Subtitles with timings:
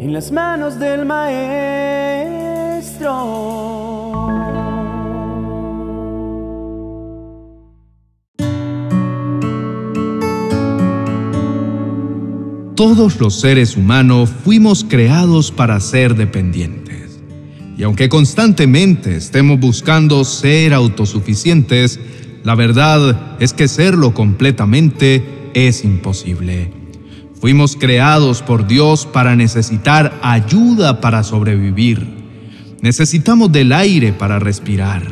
[0.00, 1.50] en las manos del Maestro.
[12.74, 17.20] Todos los seres humanos fuimos creados para ser dependientes.
[17.76, 22.00] Y aunque constantemente estemos buscando ser autosuficientes,
[22.42, 26.79] la verdad es que serlo completamente es imposible.
[27.40, 32.06] Fuimos creados por Dios para necesitar ayuda para sobrevivir.
[32.82, 35.02] Necesitamos del aire para respirar.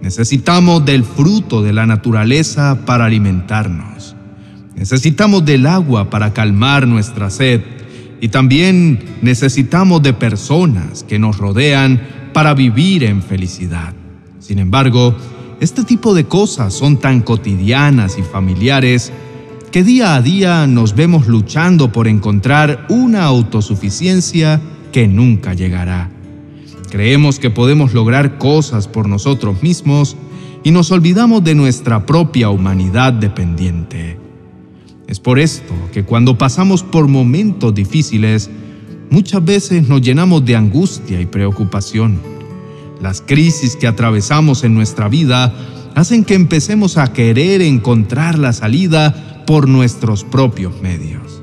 [0.00, 4.14] Necesitamos del fruto de la naturaleza para alimentarnos.
[4.76, 7.62] Necesitamos del agua para calmar nuestra sed
[8.20, 12.00] y también necesitamos de personas que nos rodean
[12.32, 13.92] para vivir en felicidad.
[14.38, 15.16] Sin embargo,
[15.60, 19.12] este tipo de cosas son tan cotidianas y familiares
[19.70, 24.60] que día a día nos vemos luchando por encontrar una autosuficiencia
[24.92, 26.10] que nunca llegará.
[26.90, 30.16] Creemos que podemos lograr cosas por nosotros mismos
[30.64, 34.18] y nos olvidamos de nuestra propia humanidad dependiente.
[35.06, 38.50] Es por esto que cuando pasamos por momentos difíciles,
[39.10, 42.18] muchas veces nos llenamos de angustia y preocupación.
[43.00, 45.54] Las crisis que atravesamos en nuestra vida
[45.94, 51.42] hacen que empecemos a querer encontrar la salida por nuestros propios medios.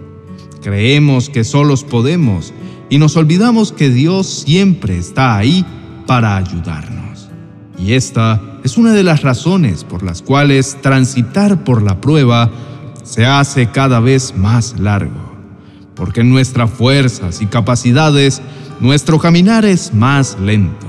[0.61, 2.53] Creemos que solos podemos
[2.89, 5.65] y nos olvidamos que Dios siempre está ahí
[6.05, 7.29] para ayudarnos.
[7.77, 12.51] Y esta es una de las razones por las cuales transitar por la prueba
[13.03, 15.35] se hace cada vez más largo,
[15.95, 18.41] porque en nuestras fuerzas y capacidades
[18.79, 20.87] nuestro caminar es más lento.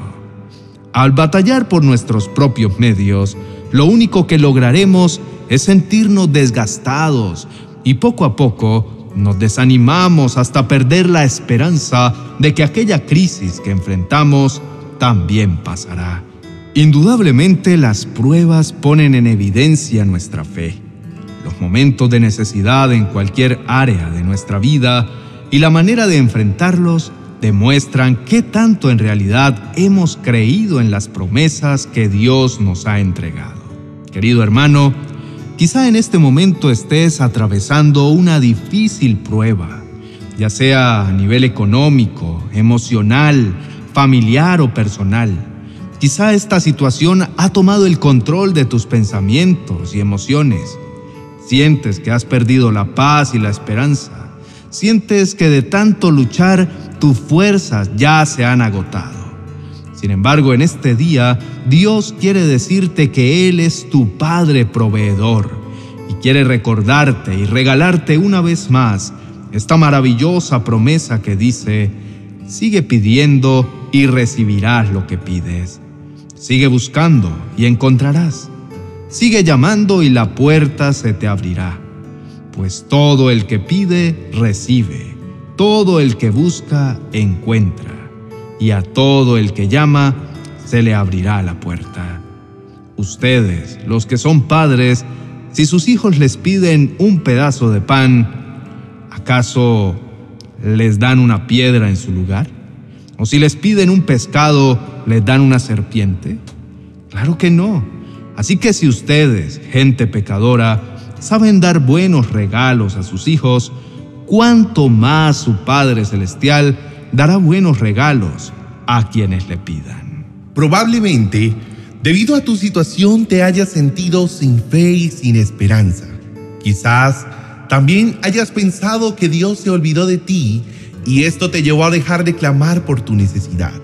[0.92, 3.36] Al batallar por nuestros propios medios,
[3.75, 7.48] lo único que lograremos es sentirnos desgastados
[7.83, 13.72] y poco a poco nos desanimamos hasta perder la esperanza de que aquella crisis que
[13.72, 14.62] enfrentamos
[15.00, 16.22] también pasará.
[16.75, 20.81] Indudablemente las pruebas ponen en evidencia nuestra fe
[21.44, 25.09] los momentos de necesidad en cualquier área de nuestra vida
[25.50, 27.10] y la manera de enfrentarlos
[27.41, 33.63] demuestran qué tanto en realidad hemos creído en las promesas que Dios nos ha entregado.
[34.14, 34.94] Querido hermano,
[35.58, 39.82] quizá en este momento estés atravesando una difícil prueba,
[40.38, 43.54] ya sea a nivel económico, emocional,
[43.92, 45.30] familiar o personal.
[46.00, 50.78] Quizá esta situación ha tomado el control de tus pensamientos y emociones
[51.47, 54.28] Sientes que has perdido la paz y la esperanza.
[54.70, 59.13] Sientes que de tanto luchar tus fuerzas ya se han agotado.
[60.04, 65.50] Sin embargo, en este día, Dios quiere decirte que Él es tu Padre proveedor
[66.10, 69.15] y quiere recordarte y regalarte una vez más
[69.50, 71.91] esta maravillosa promesa que dice,
[72.47, 75.81] sigue pidiendo y recibirás lo que pides.
[76.34, 78.50] Sigue buscando y encontrarás.
[79.09, 81.81] Sigue llamando y la puerta se te abrirá.
[82.53, 85.16] Pues todo el que pide, recibe.
[85.56, 87.94] Todo el que busca, encuentra.
[88.64, 90.14] Y a todo el que llama,
[90.64, 92.22] se le abrirá la puerta.
[92.97, 95.04] Ustedes, los que son padres,
[95.52, 98.26] si sus hijos les piden un pedazo de pan,
[99.10, 99.94] ¿acaso
[100.64, 102.47] les dan una piedra en su lugar?
[103.19, 106.38] ¿O si les piden un pescado, les dan una serpiente?
[107.10, 107.84] Claro que no.
[108.34, 110.80] Así que si ustedes, gente pecadora,
[111.20, 113.72] saben dar buenos regalos a sus hijos,
[114.24, 116.78] cuánto más su Padre Celestial
[117.14, 118.52] dará buenos regalos
[118.86, 120.26] a quienes le pidan.
[120.54, 121.54] Probablemente,
[122.02, 126.06] debido a tu situación, te hayas sentido sin fe y sin esperanza.
[126.62, 127.26] Quizás
[127.69, 130.62] también hayas pensado que Dios se olvidó de ti
[131.06, 133.80] y esto te llevó a dejar de clamar por tu necesidad.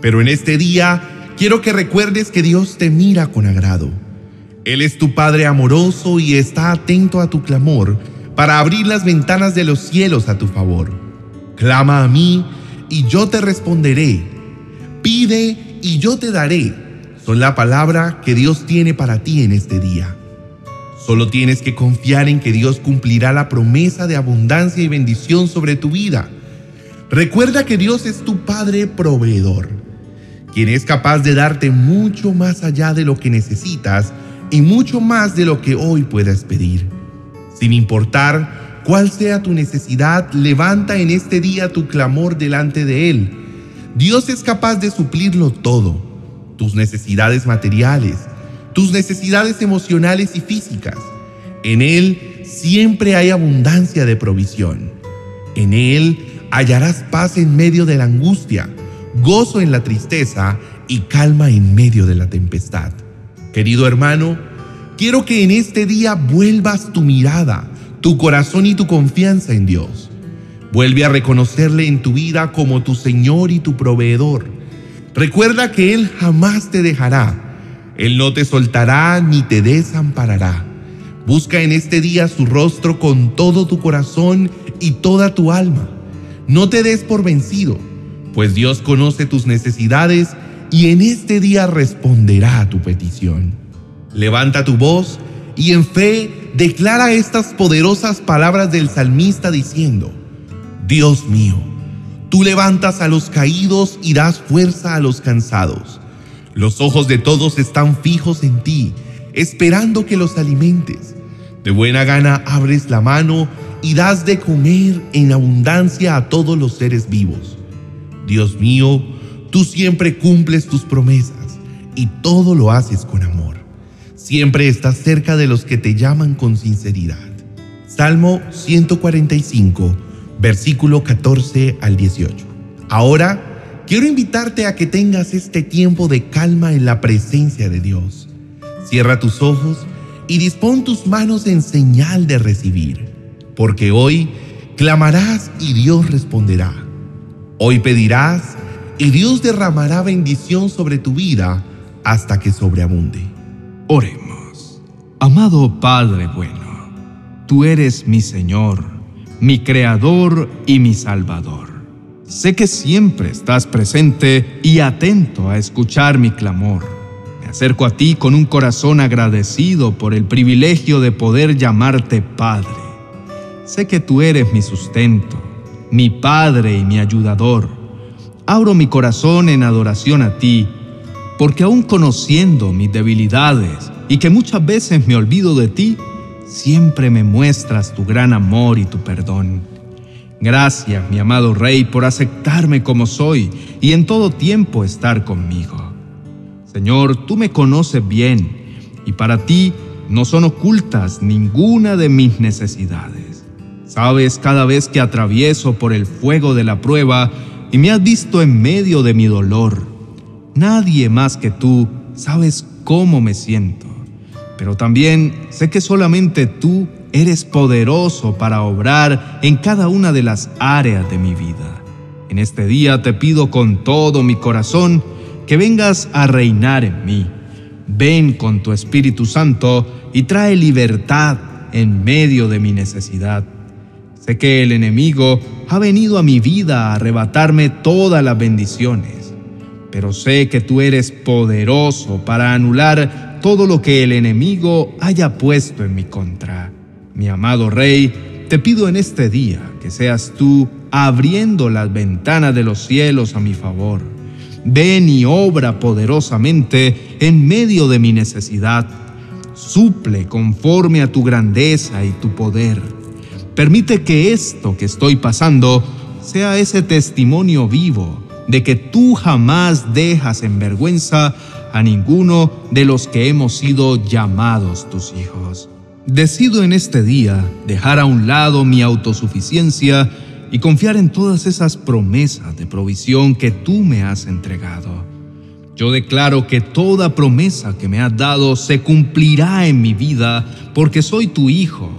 [0.00, 1.02] Pero en este día,
[1.36, 3.90] quiero que recuerdes que Dios te mira con agrado.
[4.64, 7.98] Él es tu Padre amoroso y está atento a tu clamor
[8.34, 10.92] para abrir las ventanas de los cielos a tu favor.
[11.56, 12.44] Clama a mí
[12.88, 14.22] y yo te responderé.
[15.02, 16.74] Pide y yo te daré.
[17.24, 20.16] Son la palabra que Dios tiene para ti en este día.
[21.06, 25.76] Solo tienes que confiar en que Dios cumplirá la promesa de abundancia y bendición sobre
[25.76, 26.28] tu vida.
[27.10, 29.78] Recuerda que Dios es tu Padre proveedor
[30.58, 34.12] quien es capaz de darte mucho más allá de lo que necesitas
[34.50, 36.88] y mucho más de lo que hoy puedas pedir.
[37.60, 43.30] Sin importar cuál sea tu necesidad, levanta en este día tu clamor delante de Él.
[43.94, 46.02] Dios es capaz de suplirlo todo,
[46.56, 48.16] tus necesidades materiales,
[48.72, 50.96] tus necesidades emocionales y físicas.
[51.64, 54.90] En Él siempre hay abundancia de provisión.
[55.54, 56.18] En Él
[56.50, 58.70] hallarás paz en medio de la angustia,
[59.22, 60.58] gozo en la tristeza
[60.88, 62.92] y calma en medio de la tempestad.
[63.52, 64.38] Querido hermano,
[64.96, 67.70] quiero que en este día vuelvas tu mirada,
[68.08, 70.08] tu corazón y tu confianza en Dios.
[70.72, 74.46] Vuelve a reconocerle en tu vida como tu Señor y tu proveedor.
[75.14, 77.34] Recuerda que Él jamás te dejará.
[77.98, 80.64] Él no te soltará ni te desamparará.
[81.26, 84.50] Busca en este día su rostro con todo tu corazón
[84.80, 85.86] y toda tu alma.
[86.46, 87.76] No te des por vencido,
[88.32, 90.30] pues Dios conoce tus necesidades
[90.70, 93.52] y en este día responderá a tu petición.
[94.14, 95.20] Levanta tu voz
[95.58, 100.12] y en fe declara estas poderosas palabras del salmista diciendo,
[100.86, 101.56] Dios mío,
[102.28, 106.00] tú levantas a los caídos y das fuerza a los cansados.
[106.54, 108.92] Los ojos de todos están fijos en ti,
[109.32, 111.16] esperando que los alimentes.
[111.64, 113.48] De buena gana abres la mano
[113.82, 117.58] y das de comer en abundancia a todos los seres vivos.
[118.28, 119.02] Dios mío,
[119.50, 121.58] tú siempre cumples tus promesas
[121.96, 123.27] y todo lo haces con amor.
[124.28, 127.16] Siempre estás cerca de los que te llaman con sinceridad.
[127.86, 129.96] Salmo 145,
[130.38, 132.34] versículo 14 al 18.
[132.90, 138.28] Ahora, quiero invitarte a que tengas este tiempo de calma en la presencia de Dios.
[138.84, 139.86] Cierra tus ojos
[140.26, 143.08] y dispón tus manos en señal de recibir
[143.56, 144.28] porque hoy
[144.76, 146.74] clamarás y Dios responderá.
[147.56, 148.58] Hoy pedirás
[148.98, 151.64] y Dios derramará bendición sobre tu vida
[152.04, 153.37] hasta que sobreabunde.
[153.88, 154.80] Oremos.
[155.18, 156.92] Amado Padre bueno,
[157.46, 158.84] tú eres mi Señor,
[159.40, 161.68] mi Creador y mi Salvador.
[162.26, 166.84] Sé que siempre estás presente y atento a escuchar mi clamor.
[167.40, 172.88] Me acerco a ti con un corazón agradecido por el privilegio de poder llamarte Padre
[173.68, 175.36] Sé que tú eres mi sustento,
[175.90, 177.68] mi Padre y mi ayudador.
[178.46, 180.66] Abro mi corazón en adoración a ti,
[181.38, 185.96] porque aún conociendo mis debilidades y que muchas veces me olvido de ti,
[186.46, 189.62] siempre me muestras tu gran amor y tu perdón.
[190.40, 193.50] Gracias, mi amado Rey, por aceptarme como soy
[193.80, 195.92] y en todo tiempo estar conmigo.
[196.64, 198.56] Señor, tú me conoces bien
[199.06, 199.72] y para ti
[200.08, 203.44] no son ocultas ninguna de mis necesidades.
[203.86, 207.30] Sabes cada vez que atravieso por el fuego de la prueba
[207.70, 209.97] y me has visto en medio de mi dolor.
[210.58, 213.86] Nadie más que tú sabes cómo me siento,
[214.56, 220.50] pero también sé que solamente tú eres poderoso para obrar en cada una de las
[220.58, 221.80] áreas de mi vida.
[222.28, 225.04] En este día te pido con todo mi corazón
[225.46, 227.24] que vengas a reinar en mí.
[227.86, 231.38] Ven con tu Espíritu Santo y trae libertad
[231.70, 233.44] en medio de mi necesidad.
[234.18, 235.38] Sé que el enemigo
[235.68, 239.27] ha venido a mi vida a arrebatarme todas las bendiciones,
[239.90, 245.84] pero sé que tú eres poderoso para anular todo lo que el enemigo haya puesto
[245.84, 246.72] en mi contra.
[247.14, 252.64] Mi amado Rey, te pido en este día que seas tú abriendo las ventanas de
[252.64, 254.00] los cielos a mi favor.
[254.64, 258.88] Ven y obra poderosamente en medio de mi necesidad.
[259.54, 262.80] Suple conforme a tu grandeza y tu poder
[263.58, 265.82] Permite que esto que estoy pasando
[266.22, 271.34] sea ese testimonio vivo de que tú jamás dejas en vergüenza
[271.72, 275.68] a ninguno de los que hemos sido llamados tus hijos.
[276.06, 280.10] Decido en este día dejar a un lado mi autosuficiencia
[280.50, 285.04] y confiar en todas esas promesas de provisión que tú me has entregado.
[285.76, 290.44] Yo declaro que toda promesa que me has dado se cumplirá en mi vida
[290.74, 291.90] porque soy tu hijo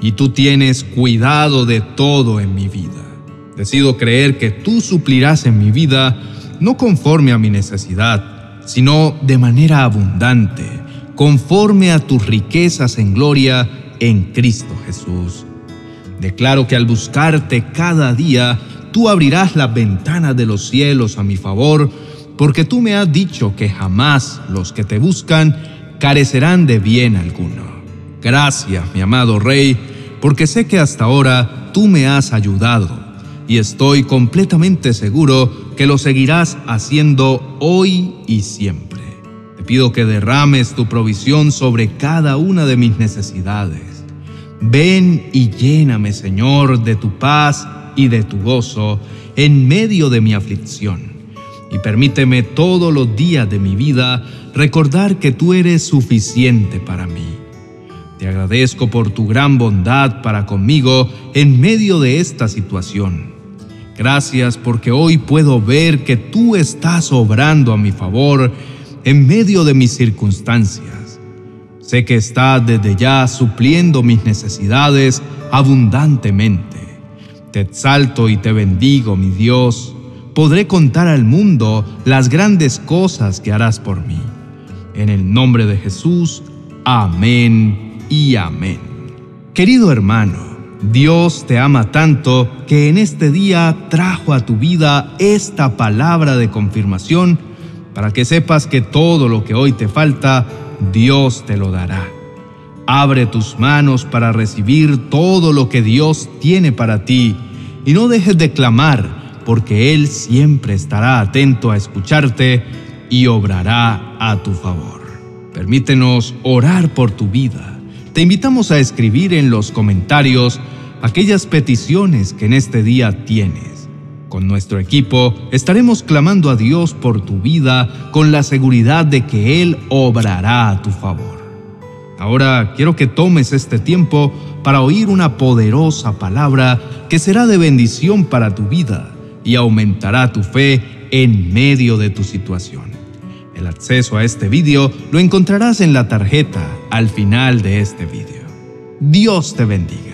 [0.00, 3.09] y tú tienes cuidado de todo en mi vida.
[3.60, 6.16] Decido creer que tú suplirás en mi vida
[6.60, 10.64] no conforme a mi necesidad, sino de manera abundante,
[11.14, 15.44] conforme a tus riquezas en gloria en Cristo Jesús.
[16.22, 18.58] Declaro que al buscarte cada día,
[18.92, 21.90] tú abrirás las ventanas de los cielos a mi favor,
[22.38, 25.54] porque tú me has dicho que jamás los que te buscan
[25.98, 27.64] carecerán de bien alguno.
[28.22, 29.76] Gracias, mi amado Rey,
[30.22, 32.99] porque sé que hasta ahora tú me has ayudado
[33.50, 39.00] y estoy completamente seguro que lo seguirás haciendo hoy y siempre.
[39.56, 44.04] Te pido que derrames tu provisión sobre cada una de mis necesidades.
[44.60, 47.66] Ven y lléname, Señor, de tu paz
[47.96, 49.00] y de tu gozo
[49.34, 51.10] en medio de mi aflicción.
[51.72, 57.40] Y permíteme todos los días de mi vida recordar que tú eres suficiente para mí
[58.20, 63.39] te agradezco por tu gran bondad para conmigo en medio de esta situación.
[64.00, 68.50] Gracias porque hoy puedo ver que tú estás obrando a mi favor
[69.04, 71.20] en medio de mis circunstancias.
[71.82, 75.20] Sé que estás desde ya supliendo mis necesidades
[75.52, 76.78] abundantemente.
[77.52, 79.94] Te exalto y te bendigo, mi Dios.
[80.34, 84.22] Podré contar al mundo las grandes cosas que harás por mí.
[84.94, 86.42] En el nombre de Jesús,
[86.86, 88.78] amén y amén.
[89.52, 90.49] Querido hermano,
[90.82, 96.50] Dios te ama tanto que en este día trajo a tu vida esta palabra de
[96.50, 97.38] confirmación
[97.94, 100.46] para que sepas que todo lo que hoy te falta,
[100.92, 102.08] Dios te lo dará.
[102.86, 107.36] Abre tus manos para recibir todo lo que Dios tiene para ti
[107.84, 112.64] y no dejes de clamar, porque Él siempre estará atento a escucharte
[113.10, 115.00] y obrará a tu favor.
[115.52, 117.79] Permítenos orar por tu vida.
[118.12, 120.60] Te invitamos a escribir en los comentarios
[121.00, 123.88] aquellas peticiones que en este día tienes.
[124.28, 129.62] Con nuestro equipo estaremos clamando a Dios por tu vida con la seguridad de que
[129.62, 131.40] Él obrará a tu favor.
[132.18, 134.32] Ahora quiero que tomes este tiempo
[134.64, 139.14] para oír una poderosa palabra que será de bendición para tu vida
[139.44, 142.90] y aumentará tu fe en medio de tu situación.
[143.54, 148.42] El acceso a este vídeo lo encontrarás en la tarjeta al final de este vídeo.
[149.00, 150.09] Dios te bendiga.